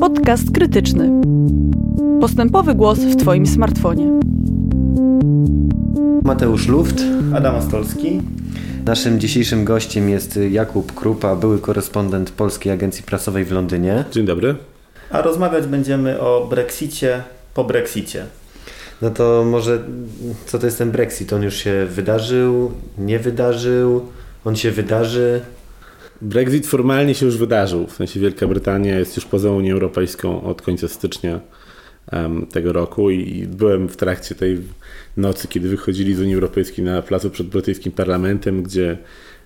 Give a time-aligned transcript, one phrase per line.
[0.00, 1.10] Podcast krytyczny.
[2.20, 4.10] Postępowy głos w Twoim smartfonie.
[6.22, 7.02] Mateusz Luft.
[7.34, 8.22] Adam Ostolski.
[8.84, 14.04] Naszym dzisiejszym gościem jest Jakub Krupa, były korespondent Polskiej Agencji Prasowej w Londynie.
[14.10, 14.54] Dzień dobry.
[15.10, 17.22] A rozmawiać będziemy o Brexicie
[17.54, 18.24] po Brexicie.
[19.02, 19.82] No to może
[20.46, 21.32] co to jest ten Brexit?
[21.32, 24.00] On już się wydarzył, nie wydarzył,
[24.44, 25.40] on się wydarzy.
[26.22, 27.86] Brexit formalnie się już wydarzył.
[27.86, 31.40] W sensie Wielka Brytania jest już poza Unią Europejską od końca stycznia
[32.12, 34.60] um, tego roku i byłem w trakcie tej
[35.16, 38.98] nocy, kiedy wychodzili z Unii Europejskiej na placu przed brytyjskim parlamentem, gdzie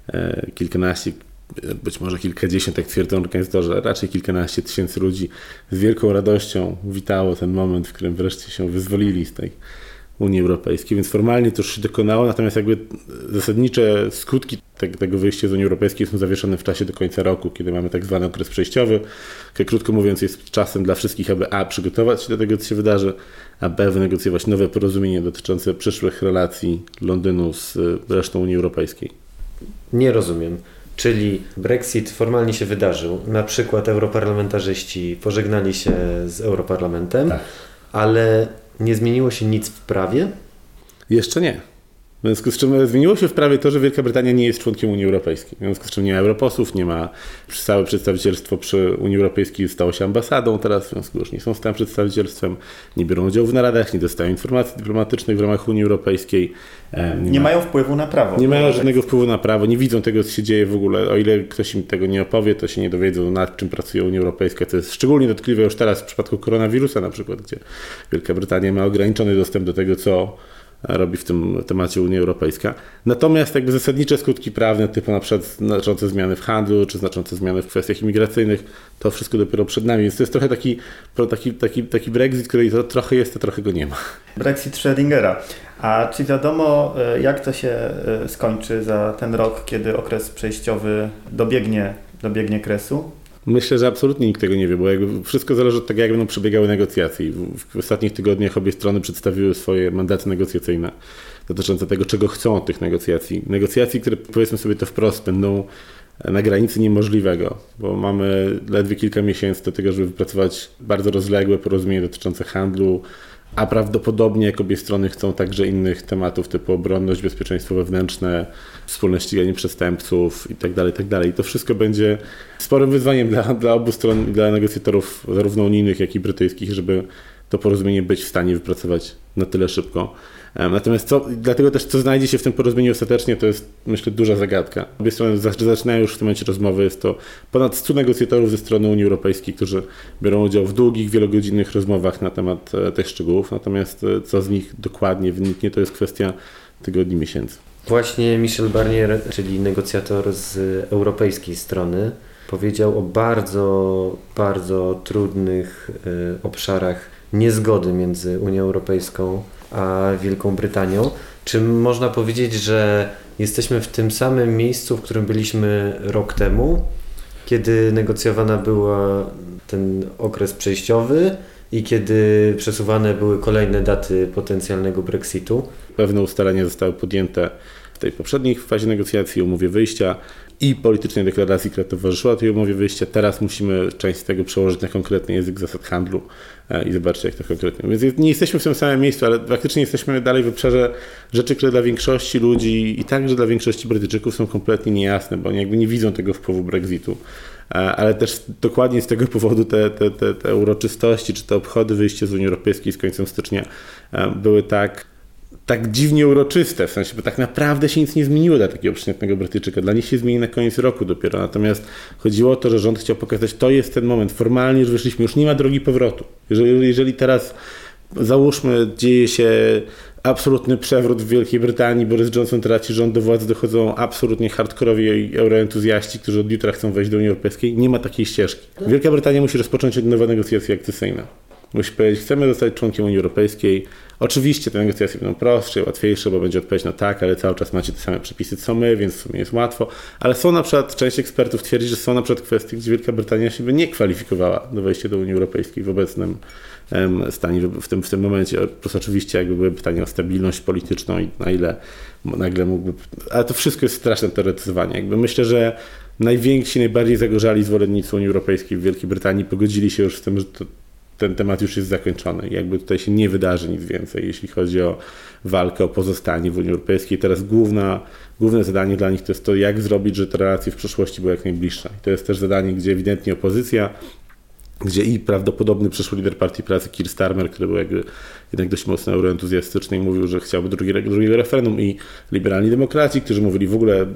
[0.08, 1.12] e, kilkanaście,
[1.84, 5.28] być może kilkadziesiąt, jak twierdzą organizatorzy, raczej kilkanaście tysięcy ludzi
[5.70, 9.52] z wielką radością witało ten moment, w którym wreszcie się wyzwolili z tej
[10.18, 12.78] Unii Europejskiej, więc formalnie to już się dokonało, natomiast jakby
[13.28, 14.58] zasadnicze skutki
[14.88, 18.04] tego wyjścia z Unii Europejskiej są zawieszone w czasie do końca roku, kiedy mamy tak
[18.04, 19.00] zwany okres przejściowy,
[19.54, 21.64] który krótko mówiąc jest czasem dla wszystkich, aby a.
[21.64, 23.12] przygotować się do tego, co się wydarzy,
[23.60, 23.90] a b.
[23.90, 29.10] wynegocjować nowe porozumienie dotyczące przyszłych relacji Londynu z resztą Unii Europejskiej.
[29.92, 30.58] Nie rozumiem.
[30.96, 33.20] Czyli Brexit formalnie się wydarzył.
[33.26, 35.92] Na przykład europarlamentarzyści pożegnali się
[36.26, 37.40] z Europarlamentem, tak.
[37.92, 38.48] ale
[38.80, 40.28] nie zmieniło się nic w prawie?
[41.10, 41.60] Jeszcze nie.
[42.22, 44.90] W związku z czym zmieniło się w prawie to, że Wielka Brytania nie jest członkiem
[44.90, 45.56] Unii Europejskiej.
[45.60, 47.08] W związku z czym nie ma europosłów, nie ma
[47.48, 51.54] całe przedstawicielstwo przy Unii Europejskiej stało się ambasadą teraz, w związku z już nie są
[51.54, 52.56] stałym przedstawicielstwem,
[52.96, 56.52] nie biorą udziału w naradach, nie dostają informacji dyplomatycznych w ramach Unii Europejskiej.
[57.22, 58.40] Nie, nie ma, mają wpływu na prawo.
[58.40, 61.08] Nie mają żadnego wpływu na prawo, nie widzą tego, co się dzieje w ogóle.
[61.10, 64.18] O ile ktoś im tego nie opowie, to się nie dowiedzą, nad czym pracuje Unia
[64.18, 64.66] Europejska.
[64.66, 67.56] To jest szczególnie dotkliwe już teraz w przypadku koronawirusa na przykład, gdzie
[68.12, 70.36] Wielka Brytania ma ograniczony dostęp do tego, co
[70.82, 72.74] robi w tym temacie Unia Europejska.
[73.06, 77.62] Natomiast jakby zasadnicze skutki prawne, typu na przykład znaczące zmiany w handlu, czy znaczące zmiany
[77.62, 78.64] w kwestiach imigracyjnych,
[78.98, 80.02] to wszystko dopiero przed nami.
[80.02, 80.78] Więc to jest trochę taki,
[81.30, 83.96] taki, taki, taki Brexit, który trochę jest, a trochę go nie ma.
[84.36, 85.36] Brexit Schrödingera.
[85.80, 91.08] A czy wiadomo, e, jak to się e, skończy za ten rok, kiedy okres przejściowy
[91.32, 93.10] dobiegnie, dobiegnie kresu?
[93.46, 94.86] Myślę, że absolutnie nikt tego nie wie, bo
[95.24, 97.32] wszystko zależy od tego, jak będą przebiegały negocjacje.
[97.56, 100.92] W, ostatnich tygodniach obie strony przedstawiły swoje mandaty negocjacyjne
[101.48, 103.42] dotyczące tego, czego chcą od tych negocjacji.
[103.46, 105.64] Negocjacji, które powiedzmy sobie to wprost, będą
[106.24, 112.02] na granicy niemożliwego, bo mamy ledwie kilka miesięcy do tego, żeby wypracować bardzo rozległe porozumienie
[112.02, 113.02] dotyczące handlu,
[113.56, 118.46] a prawdopodobnie obie strony chcą także innych tematów typu obronność, bezpieczeństwo wewnętrzne,
[118.86, 120.74] wspólne ściganie przestępców itd.
[120.74, 121.18] Tak itd.
[121.20, 122.18] Tak I to wszystko będzie
[122.58, 127.04] sporym wyzwaniem dla, dla obu stron, dla negocjatorów zarówno unijnych, jak i brytyjskich, żeby
[127.48, 130.14] to porozumienie być w stanie wypracować na tyle szybko.
[130.54, 134.36] Natomiast co, dlatego też co znajdzie się w tym porozumieniu ostatecznie, to jest myślę duża
[134.36, 134.84] zagadka.
[134.98, 136.84] Obie strony zaczynają już w tym momencie rozmowy.
[136.84, 137.18] Jest to
[137.52, 139.82] ponad 100 negocjatorów ze strony Unii Europejskiej, którzy
[140.22, 143.50] biorą udział w długich, wielogodzinnych rozmowach na temat e, tych szczegółów.
[143.50, 146.32] Natomiast e, co z nich dokładnie wyniknie, to jest kwestia
[146.82, 147.58] tygodni, miesięcy.
[147.88, 150.56] Właśnie Michel Barnier, czyli negocjator z
[150.92, 152.10] europejskiej strony,
[152.48, 155.90] powiedział o bardzo, bardzo trudnych
[156.42, 157.00] obszarach
[157.32, 161.10] niezgody między Unią Europejską a Wielką Brytanią.
[161.44, 163.08] Czy można powiedzieć, że
[163.38, 166.84] jesteśmy w tym samym miejscu, w którym byliśmy rok temu,
[167.46, 169.26] kiedy negocjowana była
[169.66, 171.36] ten okres przejściowy
[171.72, 175.68] i kiedy przesuwane były kolejne daty potencjalnego Brexitu?
[175.96, 177.50] Pewne ustalenia zostały podjęte
[178.00, 180.16] tej poprzedniej fazie negocjacji, umowie wyjścia
[180.60, 183.06] i politycznej deklaracji, która towarzyszyła tej umowie wyjścia.
[183.06, 186.22] Teraz musimy część z tego przełożyć na konkretny język zasad handlu
[186.70, 187.96] e, i zobaczyć, jak to konkretnie.
[187.96, 190.94] Więc nie jesteśmy w tym samym miejscu, ale faktycznie jesteśmy dalej w obszarze
[191.32, 195.58] rzeczy, które dla większości ludzi i także dla większości Brytyjczyków są kompletnie niejasne, bo oni
[195.58, 197.16] jakby nie widzą tego wpływu Brexitu.
[197.70, 201.94] E, ale też dokładnie z tego powodu te, te, te, te uroczystości czy te obchody
[201.94, 203.64] wyjścia z Unii Europejskiej z końcem stycznia
[204.12, 205.10] e, były tak
[205.66, 209.36] tak dziwnie uroczyste, w sensie, bo tak naprawdę się nic nie zmieniło dla takiego przeciętnego
[209.36, 209.80] Brytyjczyka.
[209.80, 211.38] Dla nich się zmieni na koniec roku dopiero.
[211.38, 211.86] Natomiast
[212.18, 214.32] chodziło o to, że rząd chciał pokazać, to jest ten moment.
[214.32, 216.24] Formalnie już wyszliśmy, już nie ma drogi powrotu.
[216.50, 217.54] Jeżeli, jeżeli teraz
[218.16, 219.50] załóżmy, dzieje się
[220.22, 226.18] absolutny przewrót w Wielkiej Brytanii, Boris Johnson traci rząd, do władzy dochodzą absolutnie hardkorowi euroentuzjaści,
[226.18, 227.76] którzy od jutra chcą wejść do Unii Europejskiej.
[227.76, 228.66] Nie ma takiej ścieżki.
[228.86, 231.49] Wielka Brytania musi rozpocząć nowe negocjacje akcesyjne.
[231.74, 233.86] Musi powiedzieć, chcemy zostać członkiem Unii Europejskiej,
[234.20, 237.92] Oczywiście te negocjacje będą prostsze, łatwiejsze, bo będzie odpowiedź no tak, ale cały czas macie
[237.92, 239.88] te same przepisy co my, więc w sumie jest łatwo.
[240.20, 243.50] Ale są na przykład, część ekspertów twierdzi, że są na przykład kwestie, gdzie Wielka Brytania
[243.50, 246.36] się by nie kwalifikowała do wejścia do Unii Europejskiej w obecnym
[247.30, 248.66] stanie, w tym, w tym momencie.
[248.66, 251.76] Plus oczywiście jakby były pytania o stabilność polityczną i na ile
[252.24, 252.92] nagle mógłby...
[253.30, 254.96] Ale to wszystko jest straszne teoretyzowanie.
[254.96, 255.76] Jakby myślę, że
[256.20, 260.44] najwięksi, najbardziej zagorzali zwolennicy Unii Europejskiej w Wielkiej Brytanii pogodzili się już z tym, że
[260.44, 260.64] to,
[261.20, 262.48] ten temat już jest zakończony.
[262.48, 264.98] Jakby tutaj się nie wydarzy nic więcej, jeśli chodzi o
[265.44, 267.18] walkę o pozostanie w Unii Europejskiej.
[267.18, 268.00] Teraz główna,
[268.40, 271.34] główne zadanie dla nich to jest to, jak zrobić, że te relacje w przyszłości były
[271.34, 271.90] jak najbliższe.
[271.98, 273.90] I to jest też zadanie, gdzie ewidentnie opozycja
[274.84, 278.04] gdzie i prawdopodobny przyszły lider partii pracy Keir Starmer, który był jakby
[278.52, 281.96] jednak dość mocno euroentuzjastyczny i mówił, że chciałby drugiego referendum i
[282.32, 284.06] liberalni demokraci, którzy mówili w ogóle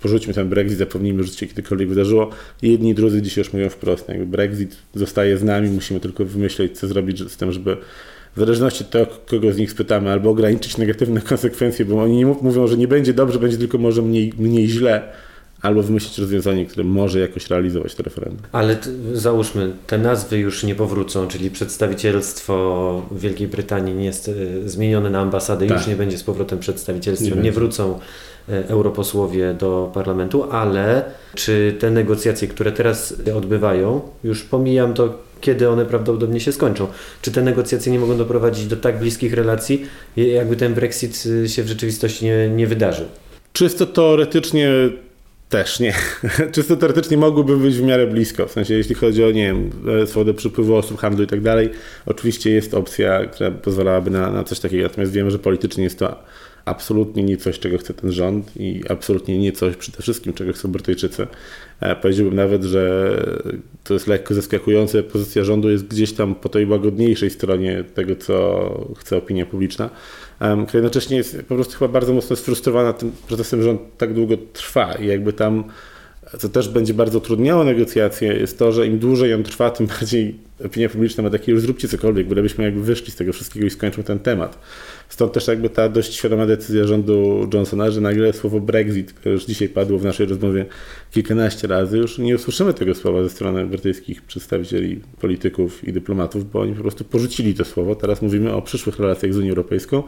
[0.00, 2.30] porzućmy ten Brexit, zapomnijmy, że się kiedykolwiek wydarzyło.
[2.62, 6.78] Jedni i drudzy dzisiaj już mówią wprost, jakby Brexit zostaje z nami, musimy tylko wymyśleć,
[6.78, 7.76] co zrobić z tym, żeby
[8.36, 12.66] w zależności od tego, kogo z nich spytamy, albo ograniczyć negatywne konsekwencje, bo oni mówią,
[12.66, 15.12] że nie będzie dobrze, będzie tylko może mniej, mniej źle,
[15.62, 18.42] albo wymyślić rozwiązanie, które może jakoś realizować to referendum.
[18.52, 24.68] Ale t- załóżmy, te nazwy już nie powrócą, czyli przedstawicielstwo Wielkiej Brytanii nie jest e,
[24.68, 25.78] zmienione na ambasadę, Tak.
[25.78, 27.98] już nie będzie z powrotem przedstawicielstwem, Nie nie, wrócą
[28.48, 31.04] e, europosłowie do parlamentu, ale
[31.34, 36.86] czy te negocjacje, które teraz odbywają, już pomijam to, kiedy one prawdopodobnie się skończą,
[37.22, 39.84] czy te negocjacje nie mogą doprowadzić do tak bliskich relacji,
[40.16, 43.06] jakby ten Brexit e, się w rzeczywistości nie, nie wydarzył?
[43.52, 44.70] Czysto teoretycznie
[45.52, 45.94] też nie.
[46.52, 48.46] Czysto teoretycznie mogłyby być w miarę blisko.
[48.46, 49.70] W sensie, jeśli chodzi o, nie wiem,
[50.06, 51.70] swobodę przepływu osób, handlu i tak dalej,
[52.06, 54.82] oczywiście jest opcja, która pozwalałaby na, na coś takiego.
[54.82, 56.16] Natomiast wiemy, że politycznie jest to
[56.64, 60.72] absolutnie nie coś, czego chce ten rząd i absolutnie nie coś przede wszystkim, czego chcą
[60.72, 61.26] Brytyjczycy.
[61.80, 63.16] E, Powiedziałbym nawet, że
[63.84, 65.02] to jest lekko zaskakujące.
[65.02, 69.90] Pozycja rządu jest gdzieś tam po tej łagodniejszej stronie tego, co chce opinia publiczna.
[70.42, 74.36] Która jednocześnie jest po prostu chyba bardzo mocno sfrustrowana tym procesem, że on tak długo
[74.52, 75.64] trwa i jakby tam,
[76.38, 80.34] co też będzie bardzo utrudniało negocjacje, jest to, że im dłużej on trwa, tym bardziej
[80.64, 84.04] opinia publiczna ma takie, już zróbcie cokolwiek, bylebyśmy jakby wyszli z tego wszystkiego i skończmy
[84.04, 84.58] ten temat.
[85.12, 89.44] Stąd też jakby ta dość świadoma decyzja rządu Johnsona, że nagle słowo Brexit, które już
[89.44, 90.66] dzisiaj padło w naszej rozmowie
[91.10, 96.60] kilkanaście razy, już nie usłyszymy tego słowa ze strony brytyjskich przedstawicieli, polityków i dyplomatów, bo
[96.60, 97.94] oni po prostu porzucili to słowo.
[97.94, 100.02] Teraz mówimy o przyszłych relacjach z Unią Europejską.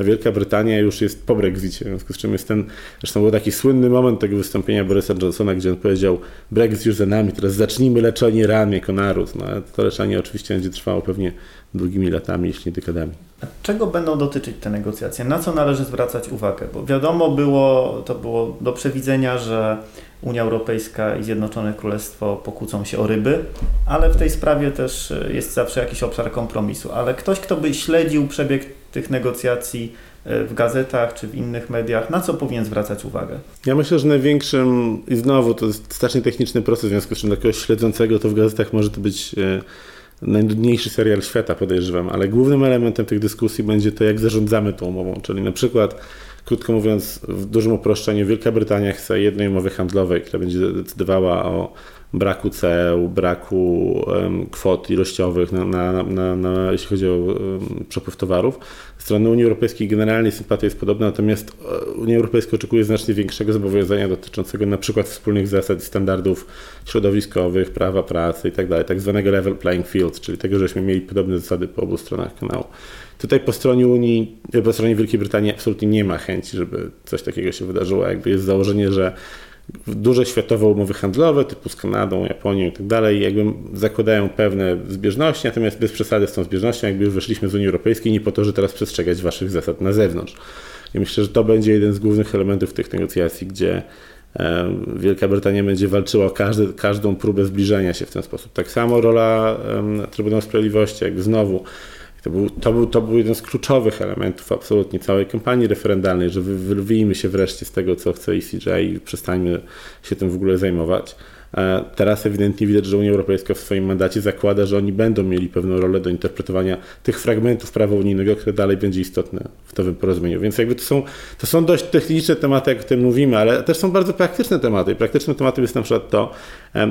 [0.00, 2.64] Wielka Brytania już jest po Brexicie, w związku z czym jest ten,
[3.00, 6.18] zresztą był taki słynny moment tego wystąpienia Borysa Johnsona, gdzie on powiedział
[6.50, 9.34] Brexit już za nami, teraz zacznijmy leczenie ran jako naród.
[9.34, 9.44] No,
[9.76, 11.32] to leczenie oczywiście będzie trwało pewnie
[11.74, 13.12] długimi latami, jeśli nie dekadami.
[13.62, 15.24] Czego będą dotyczyć te negocjacje?
[15.24, 16.66] Na co należy zwracać uwagę?
[16.74, 19.76] Bo wiadomo było, to było do przewidzenia, że
[20.22, 23.44] Unia Europejska i Zjednoczone Królestwo pokłócą się o ryby,
[23.86, 26.92] ale w tej sprawie też e, jest zawsze jakiś obszar kompromisu.
[26.92, 29.92] Ale ktoś, kto by śledził przebieg tych negocjacji
[30.24, 33.38] e, w gazetach czy w innych mediach, na co powinien zwracać uwagę?
[33.66, 37.30] Ja myślę, że największym, i znowu to jest strasznie techniczny proces, w związku z czym
[37.30, 39.62] dla kogoś śledzącego to w gazetach może to być e,
[40.22, 45.20] najnudniejszy serial świata, podejrzewam, ale głównym elementem tych dyskusji będzie to, jak zarządzamy tą umową,
[45.22, 46.00] czyli na przykład,
[46.44, 51.72] krótko mówiąc, w dużym uproszczeniu, Wielka Brytania chce jednej umowy handlowej, która będzie decydowała o
[52.14, 54.04] braku ceł, braku
[54.50, 57.18] kwot ilościowych, na, na, na, na, jeśli chodzi o
[57.88, 58.58] przepływ towarów.
[58.98, 63.52] Z strony Unii Europejskiej generalnie sympatia jest podobna, natomiast e, Unia Europejska oczekuje znacznie większego
[63.52, 66.46] zobowiązania dotyczącego na przykład wspólnych zasad i standardów
[66.84, 71.68] środowiskowych, prawa pracy itd., tak zwanego level playing field, czyli tego, żeśmy mieli podobne zasady
[71.68, 72.64] po obu stronach kanału.
[73.18, 77.52] Tutaj po stronie Unii, po stronie Wielkiej Brytanii absolutnie nie ma chęci, żeby coś takiego
[77.52, 78.06] się wydarzyło.
[78.08, 79.12] Jakby jest założenie, że
[79.86, 83.44] duże światowe umowy handlowe typu z Kanadą, Japonią i tak dalej, jakby
[83.74, 88.12] zakładają pewne zbieżności, natomiast bez przesady z tą zbieżnością, jakby już wyszliśmy z Unii Europejskiej,
[88.12, 90.34] nie po to, że teraz przestrzegać waszych zasad na zewnątrz.
[90.94, 93.82] I myślę, że to będzie jeden z głównych elementów tych negocjacji, gdzie
[94.36, 98.52] e, Wielka Brytania będzie walczyła o każdy, każdą próbę zbliżenia się w ten sposób.
[98.52, 99.56] Tak samo rola
[100.10, 101.64] Trybunału Sprawiedliwości, jakby znowu
[102.22, 106.40] to był, to, był, to był jeden z kluczowych elementów absolutnie całej kampanii referendalnej, że
[106.40, 109.60] wy- wyrwijmy się wreszcie z tego, co chce ECJ i przestańmy
[110.02, 111.16] się tym w ogóle zajmować.
[111.56, 115.48] E, Teraz ewidentnie widać, że Unia Europejska w swoim mandacie zakłada, że oni będą mieli
[115.48, 120.40] pewną rolę do interpretowania tych fragmentów prawa unijnego, które dalej będzie istotne w nowym porozumieniu.
[120.40, 121.02] Więc jakby to są,
[121.38, 124.94] to są dość techniczne tematy, jak o tym mówimy, ale też są bardzo praktyczne tematy.
[124.94, 126.32] Praktycznym tematem jest na przykład to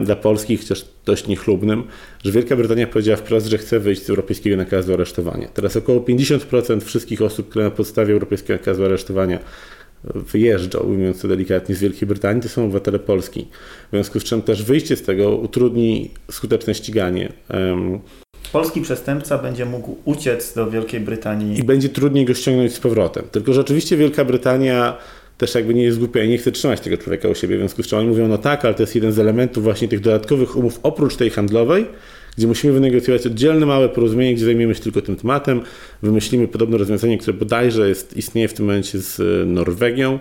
[0.04, 1.84] dla Polski, chociaż dość niechlubnym,
[2.24, 5.48] że Wielka Brytania powiedziała wprost, że chce wyjść z europejskiego nakazu aresztowania.
[5.48, 9.40] Teraz około 50% wszystkich osób, które na podstawie europejskiego nakazu aresztowania
[10.04, 13.48] wyjeżdża, ujmując to delikatnie, z Wielkiej Brytanii, to są obywatele Polski.
[13.88, 17.34] W związku z czym też wyjście z tego utrudni skuteczne ściganie
[18.52, 23.24] Polski przestępca będzie mógł uciec do Wielkiej Brytanii i będzie trudniej go ściągnąć z powrotem.
[23.32, 24.98] Tylko, że oczywiście Wielka Brytania
[25.38, 27.84] też jakby nie jest głupia i nie chce trzymać tego człowieka u siebie, w związku
[27.84, 30.56] z czym oni mówią, no tak, ale to jest jeden z elementów właśnie tych dodatkowych
[30.56, 31.86] umów oprócz tej handlowej,
[32.38, 35.62] gdzie musimy wynegocjować oddzielne małe porozumienie, gdzie zajmiemy się tylko tym tematem,
[36.04, 40.20] wymyślimy podobne rozwiązanie, które bodajże jest, istnieje w tym momencie z e, Norwegią,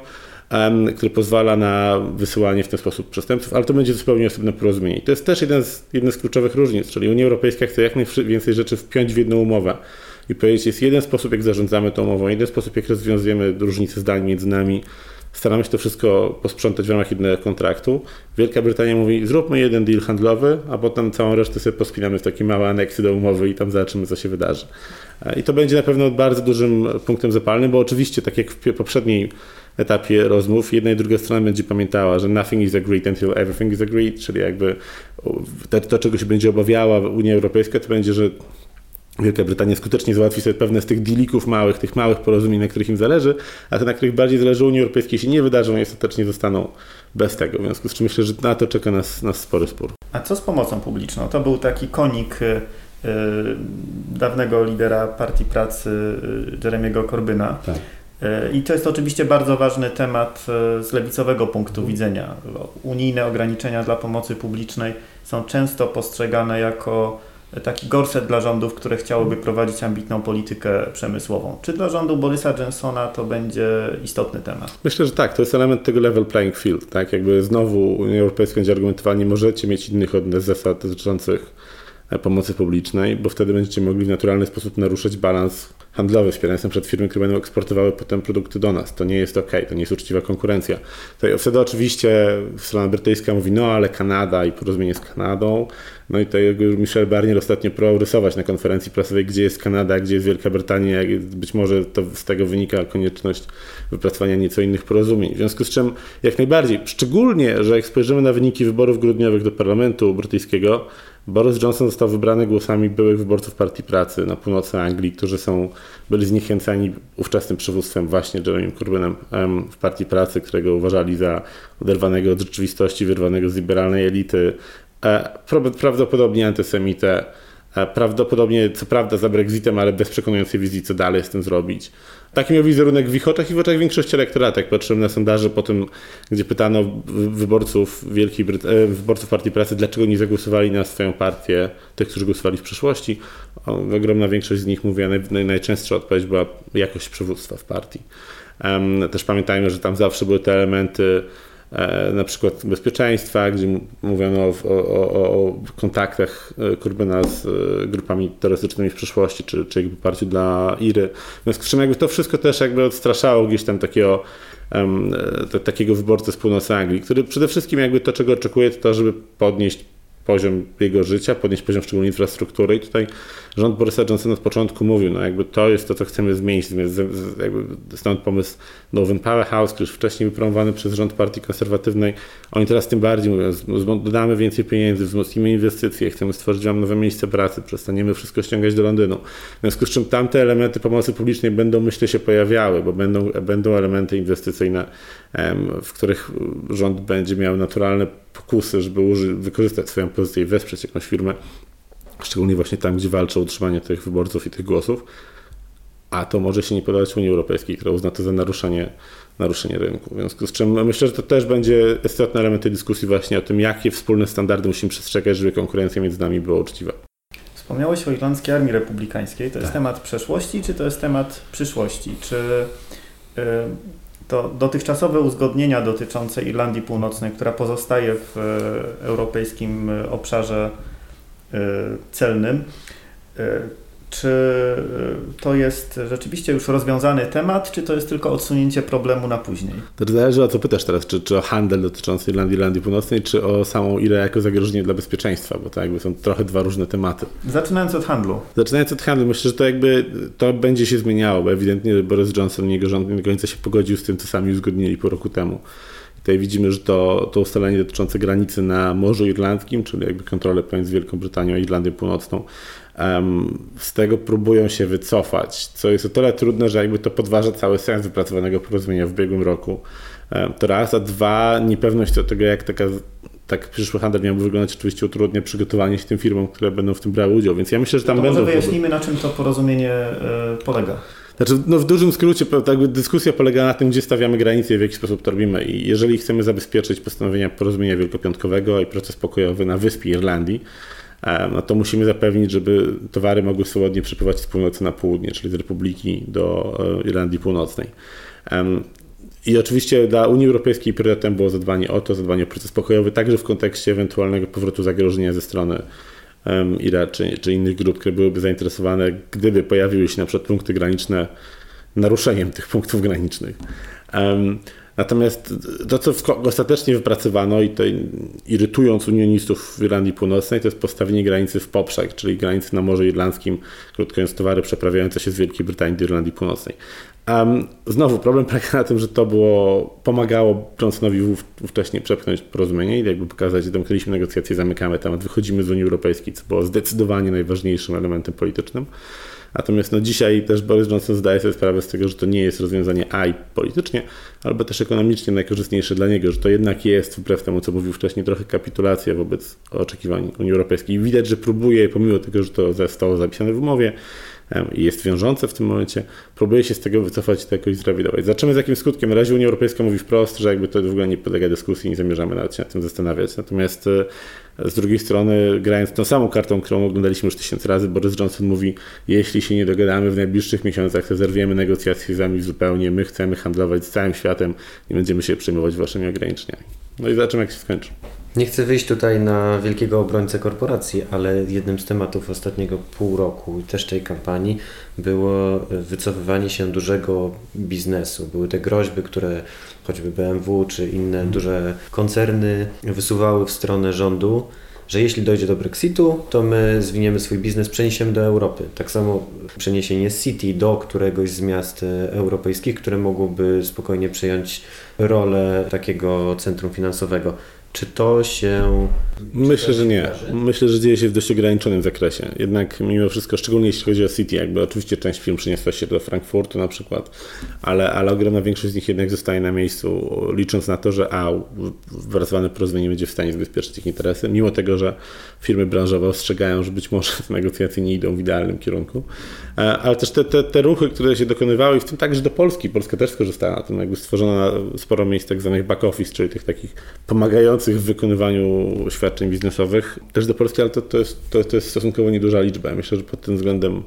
[0.96, 4.96] który pozwala na wysyłanie w ten sposób przestępców, ale to będzie zupełnie osobne porozumienie.
[4.96, 7.96] I to jest też jeden z, jedna z kluczowych różnic, czyli Unia Europejska chce jak
[7.96, 9.76] najwięcej rzeczy wpiąć w jedną umowę.
[10.28, 14.24] I powiedzieć, jest jeden sposób, jak zarządzamy tą umową, jeden sposób, jak rozwiązujemy różnice zdań
[14.24, 14.82] między nami,
[15.32, 18.00] staramy się to wszystko posprzątać w ramach jednego kontraktu.
[18.38, 22.44] Wielka Brytania mówi, zróbmy jeden deal handlowy, a potem całą resztę sobie pospinamy w takie
[22.44, 24.66] małe aneksy do umowy i tam zobaczymy, co się wydarzy.
[25.22, 28.72] E, I to będzie na pewno bardzo dużym punktem zapalnym, bo oczywiście, tak jak w
[28.72, 29.28] poprzedniej
[29.76, 33.80] etapie rozmów, jedna i druga strona będzie pamiętała, że nothing is agreed until everything is
[33.80, 34.76] agreed, czyli jakby
[35.70, 38.30] to, to czego się będzie obawiała Unia Europejska, to będzie, że
[39.22, 42.88] Wielka Brytania skutecznie załatwi sobie pewne z tych dealików małych, tych małych porozumień, na których
[42.88, 43.34] im zależy,
[43.70, 46.68] a te, na których bardziej zależy Unii Europejskiej, się nie wydarzą i ostatecznie zostaną
[47.14, 47.58] bez tego.
[47.58, 49.92] W związku z czym myślę, że na to czeka nas, nas spory spór.
[50.12, 51.28] A co z pomocą publiczną?
[51.28, 53.10] To był taki konik yy,
[54.14, 55.90] dawnego lidera Partii Pracy
[56.52, 57.58] yy, Jeremiego Corbyna.
[57.66, 57.76] Tak.
[58.52, 60.46] I to jest oczywiście bardzo ważny temat
[60.80, 62.34] z lewicowego punktu widzenia.
[62.82, 64.92] Unijne ograniczenia dla pomocy publicznej
[65.24, 67.20] są często postrzegane jako
[67.62, 71.58] taki gorset dla rządów, które chciałyby prowadzić ambitną politykę przemysłową.
[71.62, 73.68] Czy dla rządu Borysa Johnsona to będzie
[74.04, 74.78] istotny temat?
[74.84, 75.34] Myślę, że tak.
[75.34, 76.90] To jest element tego level playing field.
[76.90, 77.12] Tak?
[77.12, 81.54] Jakby znowu Unia Europejska będzie argumentowała, nie możecie mieć innych od zasad dotyczących
[82.10, 86.70] e, pomocy publicznej, bo wtedy będziecie mogli w naturalny sposób naruszać balans handlowy, wspierając na
[86.70, 88.94] przykład firmy, które będą eksportowały potem produkty do nas.
[88.94, 90.78] To nie jest ok, to nie jest uczciwa konkurencja.
[91.38, 92.28] Wtedy oczywiście
[92.58, 95.66] strona brytyjska mówi, no ale Kanada i porozumienie z Kanadą.
[96.10, 96.38] No i to
[96.78, 100.98] Michel Barnier ostatnio próbował rysować na konferencji prasowej, gdzie jest Kanada, gdzie jest Wielka Brytania.
[101.20, 103.44] Być może to z tego wynika konieczność
[103.90, 105.34] wypracowania nieco innych porozumień.
[105.34, 109.50] W związku z czym jak najbardziej, szczególnie, że jak spojrzymy na wyniki wyborów grudniowych do
[109.50, 110.86] Parlamentu Brytyjskiego,
[111.26, 115.68] Boris Johnson został wybrany głosami byłych wyborców Partii Pracy na północy Anglii, którzy są,
[116.10, 119.16] byli zniechęcani ówczesnym przywództwem właśnie Jeremy Corbynem
[119.70, 121.42] w Partii Pracy, którego uważali za
[121.82, 124.52] oderwanego od rzeczywistości, wyrwanego z liberalnej elity,
[125.80, 127.24] prawdopodobnie antysemitę,
[127.76, 131.92] e, prawdopodobnie co prawda za Brexitem, ale bez przekonującej wizji, co dalej z tym zrobić.
[132.34, 134.60] Taki miał wizerunek w ich oczach i w oczach większości elektoratu.
[134.60, 135.86] Jak patrzyłem na sondaże po tym,
[136.30, 136.84] gdzie pytano
[137.30, 142.24] wyborców Wielkiej Bryt- e, wyborców Partii Pracy, dlaczego nie zagłosowali na swoją partię, tych, którzy
[142.24, 143.20] głosowali w przeszłości,
[143.96, 148.02] ogromna większość z nich mówiła, naj, najczęstsza odpowiedź była jakość przywództwa w partii.
[149.10, 151.22] Też pamiętajmy, że tam zawsze były te elementy E,
[152.12, 158.94] na przykład bezpieczeństwa, gdzie mówiono o, o, o kontaktach Kurbena z e, grupami terrorystycznymi w
[158.94, 161.08] przeszłości, czy, czy jakby poparciu dla Iry.
[161.40, 164.22] W związku z czym jakby to wszystko też jakby odstraszało gdzieś tam takiego
[164.74, 165.10] um,
[165.64, 169.12] takiego wyborcy z północy Anglii, który przede wszystkim jakby to, czego oczekuje, to to, żeby
[169.38, 169.84] podnieść
[170.24, 173.06] poziom jego życia, podnieść poziom szczególnie infrastruktury i tutaj
[173.56, 176.66] rząd Borysa Johnsona od początku mówił, no jakby to jest to, co chcemy zmienić,
[177.40, 177.64] jakby
[177.96, 178.58] stąd pomysł
[178.92, 182.14] Nowen Powerhouse, który już wcześniej był promowany przez rząd partii konserwatywnej.
[182.52, 187.26] Oni teraz tym bardziej mówią, dodamy więcej pieniędzy, wzmocnimy inwestycje, chcemy stworzyć wam nowe miejsca
[187.26, 189.16] pracy, przestaniemy wszystko ściągać do Londynu.
[189.56, 193.70] W związku z czym tamte elementy pomocy publicznej będą, myślę, się pojawiały, bo będą, będą
[193.70, 194.84] elementy inwestycyjne,
[195.82, 196.30] w których
[196.70, 201.34] rząd będzie miał naturalne pokusy, żeby uży, wykorzystać swoją pozycję i wesprzeć jakąś firmę,
[202.22, 205.04] szczególnie właśnie tam, gdzie walczy o utrzymanie tych wyborców i tych głosów,
[206.10, 208.90] a to może się nie podobać Unii Europejskiej, która uzna to za naruszenie,
[209.38, 210.14] naruszenie rynku.
[210.14, 213.42] W związku z czym myślę, że to też będzie istotny element tej dyskusji właśnie o
[213.42, 216.92] tym, jakie wspólne standardy musimy przestrzegać, żeby konkurencja między nami była uczciwa.
[217.54, 219.50] Wspomniałeś o Irlandzkiej Armii Republikańskiej.
[219.50, 219.72] To jest tak.
[219.72, 222.14] temat przeszłości, czy to jest temat przyszłości?
[222.20, 222.36] Czy
[223.38, 223.42] y,
[224.30, 230.70] to dotychczasowe uzgodnienia dotyczące Irlandii Północnej, która pozostaje w e, europejskim e, obszarze
[231.54, 231.58] e,
[232.12, 232.64] celnym,
[234.10, 234.28] czy
[235.40, 239.74] to jest rzeczywiście już rozwiązany temat, czy to jest tylko odsunięcie problemu na później?
[239.96, 243.44] To zależy o co pytasz teraz, czy, czy o handel dotyczący Irlandii, Irlandii Północnej, czy
[243.44, 247.26] o samą ile jako zagrożenie dla bezpieczeństwa, bo to jakby są trochę dwa różne tematy.
[247.48, 248.40] Zaczynając od handlu.
[248.56, 250.04] Zaczynając od handlu, myślę, że to jakby
[250.38, 253.56] to będzie się zmieniało, bo ewidentnie Boris Johnson i jego rząd nie do końca się
[253.62, 255.60] pogodził z tym, co sami uzgodnili po roku temu.
[256.20, 260.92] Tutaj widzimy, że to, to ustalenie dotyczące granicy na Morzu Irlandzkim, czyli jakby kontrolę pomiędzy
[260.92, 262.44] Wielką Brytanią a Irlandią Północną,
[263.76, 267.78] z tego próbują się wycofać, co jest o tyle trudne, że jakby to podważa cały
[267.78, 269.80] sens wypracowanego porozumienia w ubiegłym roku.
[270.58, 272.84] To raz, a dwa, niepewność do tego, jak taka
[273.46, 277.12] tak przyszły handel miałby wyglądać, oczywiście utrudnia przygotowanie się tym firmom, które będą w tym
[277.12, 278.40] brały udział, więc ja myślę, że tam to będą...
[278.40, 280.96] Może wyjaśnijmy, na czym to porozumienie e, polega.
[281.36, 284.80] Znaczy, no w dużym skrócie jakby dyskusja polega na tym, gdzie stawiamy granice i w
[284.80, 285.64] jaki sposób to robimy.
[285.64, 290.60] I jeżeli chcemy zabezpieczyć postanowienia porozumienia wielkopiątkowego i proces pokojowy na wyspie Irlandii,
[291.52, 295.54] no to musimy zapewnić, żeby towary mogły swobodnie przepływać z północy na południe, czyli z
[295.54, 297.86] Republiki do e, Irlandii Północnej.
[299.46, 303.38] I oczywiście dla Unii Europejskiej priorytetem było zadbanie o to, zadbanie o proces pokojowy, także
[303.38, 305.82] w kontekście ewentualnego powrotu zagrożenia ze strony
[306.80, 311.26] Ira czy, czy innych grup, które byłyby zainteresowane, gdyby pojawiły się na przykład punkty graniczne,
[311.96, 313.56] naruszeniem tych punktów granicznych.
[315.00, 315.54] Natomiast
[315.88, 317.82] to, co ostatecznie wypracowano i to
[318.46, 323.04] irytując unionistów w Irlandii Północnej, to jest postawienie granicy w poprzek, czyli granicy na Morzu
[323.04, 323.58] Irlandzkim,
[323.94, 326.76] krótko mówiąc towary przeprawiające się z Wielkiej Brytanii do Irlandii Północnej.
[327.28, 331.20] Um, znowu problem polega na tym, że to było, pomagało Johnsonowi
[331.66, 336.34] wcześniej przepchnąć porozumienie i jakby pokazać, że domknęliśmy negocjacje, zamykamy temat, wychodzimy z Unii Europejskiej,
[336.34, 338.86] co było zdecydowanie najważniejszym elementem politycznym.
[339.54, 342.60] Natomiast no, dzisiaj też Boris Johnson zdaje sobie sprawę z tego, że to nie jest
[342.60, 344.02] rozwiązanie A i politycznie,
[344.44, 348.24] albo też ekonomicznie najkorzystniejsze dla niego, że to jednak jest, wbrew temu co mówił wcześniej,
[348.24, 350.98] trochę kapitulacja wobec oczekiwań Unii Europejskiej.
[350.98, 353.92] Widać, że próbuje, pomimo tego, że to zostało zapisane w umowie,
[354.74, 356.02] i jest wiążące w tym momencie,
[356.34, 358.24] próbuje się z tego wycofać i to jakoś zrewidować.
[358.24, 359.10] Zobaczymy z jakim skutkiem.
[359.10, 361.96] Na razie Unia Europejska mówi wprost, że jakby to w ogóle nie podlega dyskusji, nie
[361.96, 363.36] zamierzamy nawet się nad tym zastanawiać.
[363.36, 368.18] Natomiast e, z drugiej strony, grając tą samą kartą, którą oglądaliśmy już tysiąc razy, Boris
[368.18, 368.74] Johnson mówi,
[369.08, 373.36] jeśli się nie dogadamy w najbliższych miesiącach, to zerwiemy negocjacje z wami zupełnie, my chcemy
[373.36, 374.54] handlować z całym światem,
[374.90, 376.64] nie będziemy się przejmować waszymi ograniczeniami.
[376.98, 377.90] No i zobaczymy, jak się skończy.
[378.36, 383.58] Nie chcę wyjść tutaj na wielkiego obrońcę korporacji, ale jednym z tematów ostatniego pół roku
[383.60, 384.58] i też tej kampanii
[384.98, 388.26] było wycofywanie się dużego biznesu.
[388.32, 389.42] Były te groźby, które
[389.84, 391.30] choćby BMW czy inne mhm.
[391.30, 394.46] duże koncerny wysuwały w stronę rządu,
[394.88, 398.64] że jeśli dojdzie do Brexitu, to my zwiniemy swój biznes, przeniesiemy do Europy.
[398.74, 399.26] Tak samo
[399.58, 404.62] przeniesienie City do któregoś z miast europejskich, które mogłoby spokojnie przejąć
[404.98, 407.34] rolę takiego centrum finansowego.
[407.72, 408.88] Czy to się.
[409.34, 410.10] Myślę, że nie.
[410.32, 412.34] Myślę, że dzieje się w dość ograniczonym zakresie.
[412.38, 416.00] Jednak mimo wszystko, szczególnie jeśli chodzi o City, jakby oczywiście część firm przeniosła się do
[416.00, 417.10] Frankfurtu na przykład,
[417.62, 421.32] ale, ale ogromna większość z nich jednak zostaje na miejscu, licząc na to, że A,
[421.90, 424.94] wypracowane porozumienie będzie w stanie zabezpieczyć ich interesy, mimo tego, że
[425.40, 429.02] firmy branżowe ostrzegają, że być może te negocjacje nie idą w idealnym kierunku.
[429.58, 432.68] E, ale też te, te, te ruchy, które się dokonywały, w tym także do Polski,
[432.68, 436.44] Polska też skorzystała na tym, jakby stworzono sporo miejsc tak zwanych back office, czyli tych
[436.44, 436.74] takich
[437.06, 441.70] pomagających w wykonywaniu świadczeń biznesowych, też do Polski, ale to, to, jest, to, to jest
[441.70, 442.74] stosunkowo nieduża liczba.
[442.74, 443.82] Myślę, że pod tym względem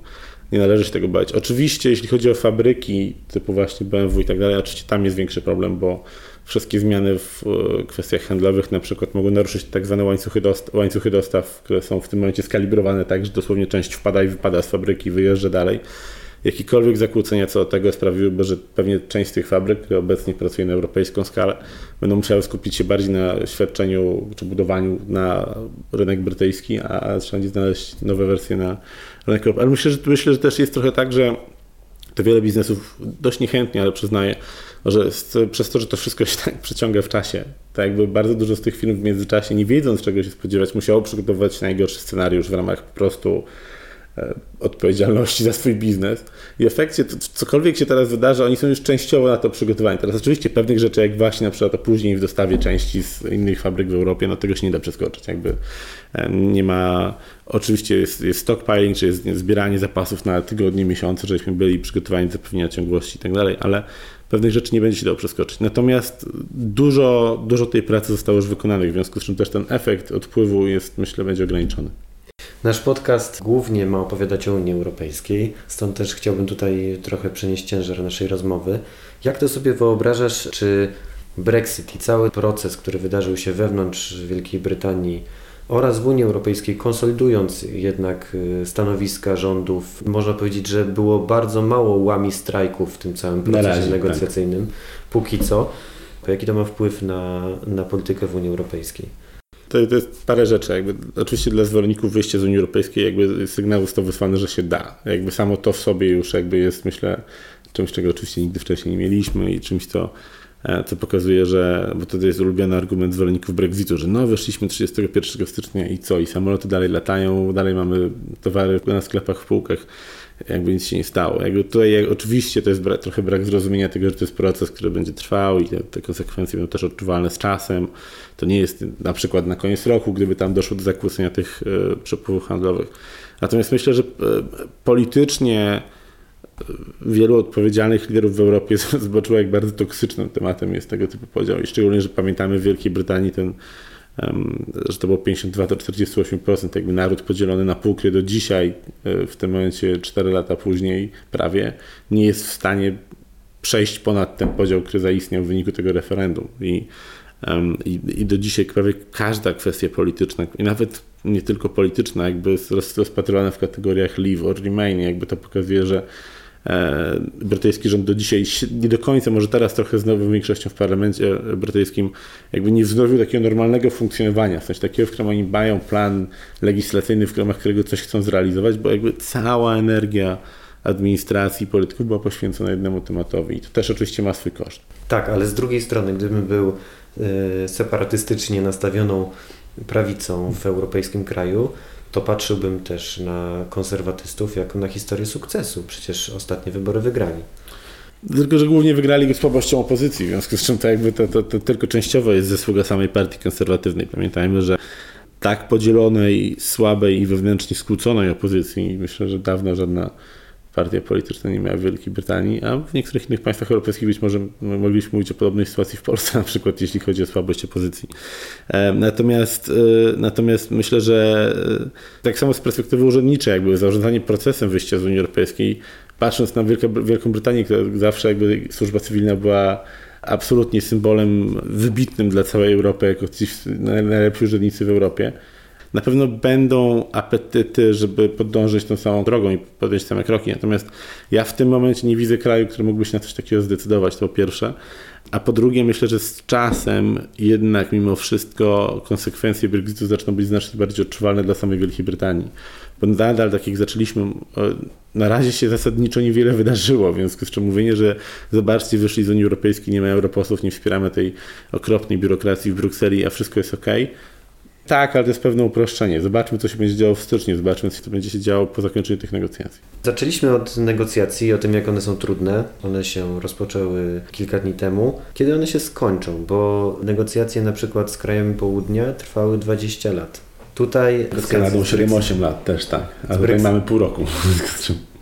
[0.52, 1.32] nie należy się tego bać.
[1.32, 5.42] Oczywiście, jeśli chodzi o fabryki typu właśnie BMW i tak dalej, oczywiście tam jest większy
[5.42, 6.04] problem, bo
[6.46, 7.44] wszystkie zmiany w
[7.80, 12.00] e, kwestiach handlowych na przykład mogą naruszyć tak zwane łańcuchy dostaw, łańcuchy dostaw, które są
[12.00, 15.80] w tym momencie skalibrowane tak, że dosłownie część wpada i wypada z fabryki, wyjeżdża dalej.
[16.44, 20.66] Jakiekolwiek zakłócenia co do tego sprawiłyby, że pewnie część z tych fabryk, które obecnie pracuje
[20.66, 21.58] na europejską skalę,
[22.02, 25.56] będą musiały skupić się bardziej na świadczeniu czy budowaniu na
[25.92, 28.78] rynek brytyjski, a trzeba będzie znaleźć nowe wersje na
[29.28, 29.62] rynek europejski.
[29.62, 31.36] Ale myślę, że, myślę, że też jest trochę tak, że
[32.16, 34.36] to wiele biznesów dość niechętnie, ale przyznaję,
[34.86, 35.10] że
[35.52, 38.62] przez to, że to wszystko się tak przeciąga w czasie, tak jakby bardzo dużo z
[38.62, 42.84] tych firm w międzyczasie, nie wiedząc czego się spodziewać, musiało przygotowywać najgorszy scenariusz w ramach
[42.84, 43.44] po prostu
[44.60, 46.26] odpowiedzialności za swój biznes.
[46.60, 49.98] I w efekcie, to, cokolwiek się teraz wydarzy, oni są już częściowo na to przygotowani.
[49.98, 53.88] Teraz oczywiście pewnych rzeczy, jak właśnie na przykład później w dostawie części z innych fabryk
[53.90, 55.28] w Europie, no tego się nie da przeskoczyć.
[55.28, 55.56] Jakby
[56.14, 57.14] e, nie ma,
[57.46, 62.34] oczywiście jest, jest stockpiling, czy jest zbieranie zapasów na tygodnie, miesiące, żebyśmy byli przygotowani do
[62.34, 63.84] zapewnienia ciągłości i tak dalej, ale
[64.30, 65.60] pewnych rzeczy nie będzie się dało przeskoczyć.
[65.60, 70.12] Natomiast dużo, dużo tej pracy zostało już wykonanych, w związku z czym też ten efekt
[70.12, 71.90] odpływu jest, myślę, będzie ograniczony.
[72.64, 78.04] Nasz podcast głównie ma opowiadać o Unii Europejskiej, stąd też chciałbym tutaj trochę przenieść ciężar
[78.04, 78.80] naszej rozmowy.
[79.24, 80.92] Jak to sobie wyobrażasz, czy
[81.38, 85.24] Brexit i cały proces, który wydarzył się wewnątrz Wielkiej Brytanii,
[85.68, 90.04] oraz w Unii Europejskiej, konsolidując jednak y, stanowiska rządów.
[90.06, 93.92] Można powiedzieć, że było bardzo mało łami strajków w tym całym procesie razie, tak.
[93.92, 94.76] negocjacyjnym, tak.
[95.10, 95.70] póki co.
[96.28, 99.23] Jaki to ma wpływ na, na politykę w Unii Europejskiej?
[99.70, 100.74] To, to, jest parę rzeczy.
[100.74, 105.00] Jakby, oczywiście dla zwolenników wyjścia z Unii Europejskiej jakby sygnał został wysłany, że się da.
[105.06, 107.22] Jakby samo to w sobie już jakby jest, myślę,
[107.74, 110.14] czymś, czego oczywiście nigdy wcześniej nie mieliśmy i czymś, co
[110.64, 115.48] E, co pokazuje, że, bo to jest ulubiony argument zwolenników Brexitu, że no weszliśmy 31
[115.48, 118.10] stycznia i co, i samoloty dalej latają, dalej mamy
[118.42, 119.88] towary na sklepach, w półkach,
[120.50, 121.44] jakby nic się nie stało.
[121.44, 124.72] Jakby tutaj jak, oczywiście to jest brak, trochę brak zrozumienia tego, że to jest proces,
[124.72, 127.88] który będzie trwał i te, te, konsekwencje będą też odczuwalne z czasem.
[128.38, 131.96] To nie jest na przykład na koniec roku, gdyby tam doszło do zakłócenia tych e,
[131.96, 132.88] przepływów handlowych.
[133.42, 134.06] Natomiast myślę, że e,
[134.84, 135.82] politycznie
[137.02, 141.60] wielu odpowiedzialnych liderów w Europie zobaczyło, jak bardzo toksycznym tematem jest tego typu podział.
[141.60, 143.54] I szczególnie, że pamiętamy w Wielkiej Brytanii ten,
[144.90, 148.74] że to było 52 do 48%, jakby naród podzielony na pół, który do dzisiaj,
[149.04, 151.74] e, w tym momencie 4 lata później prawie,
[152.12, 152.98] nie jest w stanie
[153.62, 156.48] przejść ponad ten podział, który zaistniał w wyniku tego referendum.
[156.62, 156.88] I,
[157.86, 162.72] i, i do dzisiaj prawie każda kwestia polityczna, i nawet nie tylko polityczna, jakby jest
[162.98, 166.04] rozpatrywana w kategoriach leave or remain, jakby to pokazuje, że
[167.42, 171.36] brytyjski rząd do dzisiaj nie do końca, może teraz trochę z nową większością w parlamencie
[171.58, 172.10] brytyjskim,
[172.54, 176.28] jakby nie wznowił takiego normalnego funkcjonowania, w sensie takiego, w którym oni mają plan
[176.62, 180.38] legislacyjny, w ramach którego coś chcą zrealizować, bo jakby cała energia
[180.84, 184.80] administracji, polityków była poświęcona jednemu tematowi i to też oczywiście ma swój koszt.
[185.08, 186.74] Tak, ale z drugiej strony, gdybym był
[187.18, 189.32] y, separatystycznie nastawioną
[189.88, 191.72] prawicą w europejskim kraju,
[192.14, 195.84] to patrzyłbym też na konserwatystów jako na historię sukcesu.
[195.88, 197.44] Przecież ostatnie wybory wygrali.
[198.36, 201.44] Tylko, że głównie wygrali go słabością opozycji, w związku z czym to jakby to, to,
[201.44, 204.08] to tylko częściowo jest zasługa samej partii konserwatywnej.
[204.08, 204.78] Pamiętajmy, że
[205.40, 210.10] tak podzielonej, słabej i wewnętrznie skłóconej opozycji, myślę, że dawno żadna
[210.76, 214.40] partia polityczna nie miała w Wielkiej Brytanii, a w niektórych innych państwach europejskich być może
[214.62, 218.10] mogliśmy mówić o podobnej sytuacji w Polsce, na przykład jeśli chodzi o słabość opozycji.
[218.68, 221.48] E, natomiast, e, natomiast myślę, że
[221.82, 225.80] e, tak samo z perspektywy urzędniczej, jakby zarządzanie procesem wyjścia z Unii Europejskiej,
[226.20, 229.84] patrząc na Wielką, Wielką Brytanię, która zawsze jakby służba cywilna była
[230.22, 233.48] absolutnie symbolem wybitnym dla całej Europy, jako ci
[233.80, 235.32] najlepsi urzędnicy w Europie,
[235.94, 240.52] na pewno będą apetyty, żeby podążyć tą samą drogą i podjąć same kroki.
[240.52, 240.88] Natomiast
[241.32, 244.28] ja w tym momencie nie widzę kraju, który mógłby się na coś takiego zdecydować, to
[244.28, 244.74] po pierwsze.
[245.32, 250.80] A po drugie, myślę, że z czasem jednak mimo wszystko konsekwencje Brexitu zaczną być znacznie
[250.80, 252.48] bardziej odczuwalne dla samej Wielkiej Brytanii.
[253.02, 254.26] Bo nadal, tak jak zaczęliśmy,
[255.16, 258.16] na razie się zasadniczo niewiele wydarzyło, w związku z czym mówienie, że
[258.52, 261.34] zobaczcie, wyszli z Unii Europejskiej, nie ma europosłów, nie wspieramy tej
[261.72, 263.86] okropnej biurokracji w Brukseli, a wszystko jest ok,
[264.88, 266.22] tak, ale to jest pewne uproszczenie.
[266.22, 269.32] Zobaczmy, co się będzie działo w styczniu, zobaczmy, co będzie się działo po zakończeniu tych
[269.32, 269.82] negocjacji.
[270.04, 272.64] Zaczęliśmy od negocjacji, o tym, jak one są trudne.
[272.84, 275.22] One się rozpoczęły kilka dni temu.
[275.34, 276.46] Kiedy one się skończą?
[276.46, 280.42] Bo negocjacje na przykład z krajami południa trwały 20 lat.
[280.76, 281.28] Tutaj...
[281.38, 283.04] Z Kanadą 7-8 lat też, tak.
[283.30, 284.26] A tutaj mamy pół roku.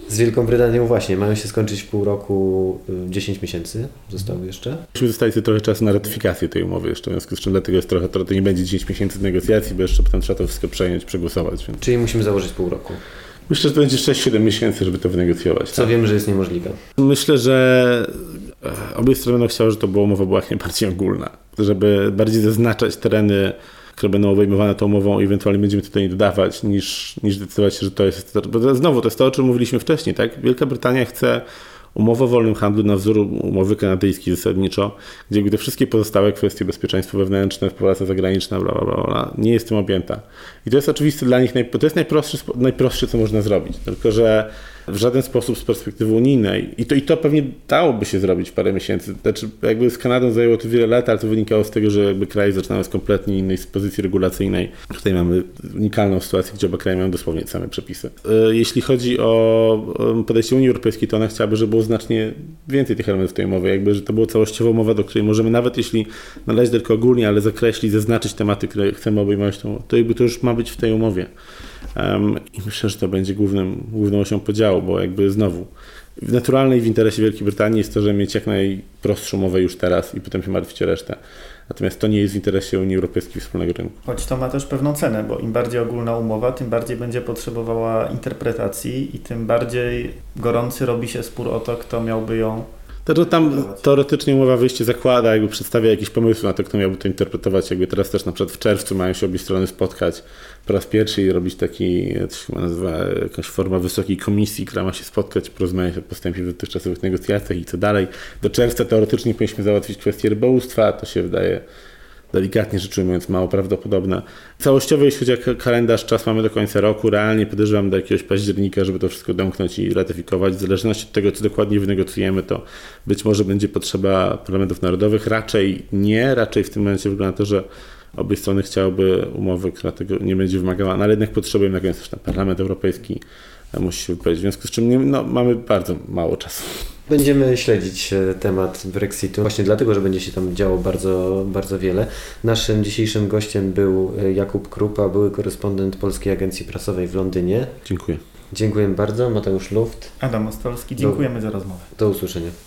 [0.07, 4.77] Z Wielką Brytanią właśnie, mają się skończyć w pół roku, 10 y, miesięcy zostało jeszcze.
[4.93, 7.75] Musimy zostawić sobie trochę czasu na ratyfikację tej umowy jeszcze, w związku z czym dlatego
[7.75, 11.05] jest trochę, to nie będzie 10 miesięcy negocjacji, bo jeszcze potem trzeba to wszystko przejąć,
[11.05, 11.65] przegłosować.
[11.67, 11.79] Więc...
[11.79, 12.93] Czyli musimy założyć pół roku.
[13.49, 15.69] Myślę, że to będzie 6-7 miesięcy, żeby to wynegocjować.
[15.69, 15.91] Co tak?
[15.91, 16.71] wiem, że jest niemożliwe.
[16.97, 18.05] Myślę, że
[18.63, 22.41] e, obie strony będą chciały, żeby to była umowa była jak najbardziej ogólna, żeby bardziej
[22.41, 23.53] zaznaczać tereny
[24.01, 27.91] które będą obejmowane tą umową i ewentualnie będziemy tutaj dodawać, niż, niż decydować się, że
[27.91, 28.37] to jest...
[28.49, 30.41] Bo znowu, to jest to, o czym mówiliśmy wcześniej, tak?
[30.41, 31.41] Wielka Brytania chce
[31.93, 34.95] umowę o wolnym handlu na wzór umowy kanadyjskiej zasadniczo,
[35.31, 39.67] gdzie te wszystkie pozostałe kwestie bezpieczeństwa wewnętrzne, współpraca zagraniczna, bla, bla, bla, bla, nie jest
[39.67, 40.21] tym objęta.
[40.67, 44.51] I to jest oczywiście dla nich, to jest najprostsze, najprostsze, co można zrobić, tylko że
[44.91, 46.69] w żaden sposób z perspektywy unijnej.
[46.77, 49.15] I to, I to pewnie dałoby się zrobić w parę miesięcy.
[49.21, 52.27] Znaczy, jakby z Kanadą zajęło to wiele lat, ale to wynikało z tego, że jakby
[52.27, 54.71] kraje zaczynały z kompletnie innej pozycji regulacyjnej.
[54.93, 55.43] Tutaj mamy
[55.75, 58.09] unikalną sytuację, gdzie oba kraje mają dosłownie same przepisy.
[58.49, 62.33] E, jeśli chodzi o podejście Unii Europejskiej, to ona chciałaby, żeby było znacznie
[62.67, 65.77] więcej tych elementów tej umowy, jakby, że to była całościowa umowa, do której możemy nawet
[65.77, 66.05] jeśli
[66.47, 70.53] naleźć tylko ogólnie, ale zakreślić, zaznaczyć tematy, które chcemy obejmować, to jakby to już ma
[70.53, 71.25] być w tej umowie.
[72.53, 75.65] I myślę, że to będzie głównym, główną osią podziału, bo jakby znowu
[76.21, 80.15] w naturalnej w interesie Wielkiej Brytanii jest to, żeby mieć jak najprostszą umowę już teraz
[80.15, 81.15] i potem się martwić o resztę.
[81.69, 83.95] Natomiast to nie jest w interesie Unii Europejskiej wspólnego rynku.
[84.05, 88.05] Choć to ma też pewną cenę, bo im bardziej ogólna umowa, tym bardziej będzie potrzebowała
[88.05, 92.63] interpretacji i tym bardziej gorący robi się spór o to, kto miałby ją
[93.05, 97.07] to, tam teoretycznie umowa wyjście zakłada, jakby przedstawia jakieś pomysły na to, kto miałby to
[97.07, 97.69] interpretować.
[97.69, 100.23] Jakby teraz też na przykład w czerwcu mają się obie strony spotkać
[100.65, 104.93] po raz pierwszy i robić taki, to się nazywa jakaś forma wysokiej komisji, która ma
[104.93, 108.07] się spotkać, porozmawiać o postępie w dotychczasowych negocjacjach i co dalej.
[108.41, 111.61] Do czerwca teoretycznie powinniśmy załatwić kwestię rybołówstwa, to się wydaje
[112.33, 114.21] delikatnie rzecz ujmując mało prawdopodobne.
[114.59, 117.09] Całościowo, jeśli chodzi o kalendarz, czas mamy do końca roku.
[117.09, 120.53] Realnie podejrzewam do jakiegoś października, żeby to wszystko domknąć i ratyfikować.
[120.53, 122.63] W zależności od tego, co dokładnie wynegocjujemy, to
[123.07, 125.27] być może będzie potrzeba parlamentów narodowych.
[125.27, 127.63] Raczej nie, raczej w tym momencie wygląda to, że
[128.17, 131.99] obie strony chciałyby umowy, która tego nie będzie wymagała, no ale jednak potrzebujemy na koniec
[131.99, 133.19] też ten Parlament Europejski
[133.79, 134.39] musi się wypowiedzieć.
[134.39, 136.63] W związku z czym nie, no, mamy bardzo mało czasu.
[137.09, 142.07] Będziemy śledzić e, temat Brexitu, właśnie dlatego, że będzie się tam działo bardzo, bardzo wiele.
[142.43, 147.67] Naszym dzisiejszym gościem był e, Jakub Krupa, były korespondent Polskiej Agencji Prasowej w Londynie.
[147.85, 148.17] Dziękuję.
[148.53, 149.29] Dziękuję bardzo.
[149.29, 150.11] Mateusz Luft.
[150.19, 151.79] Adam Ostolski, dziękujemy do, za rozmowę.
[151.97, 152.51] Do usłyszenia.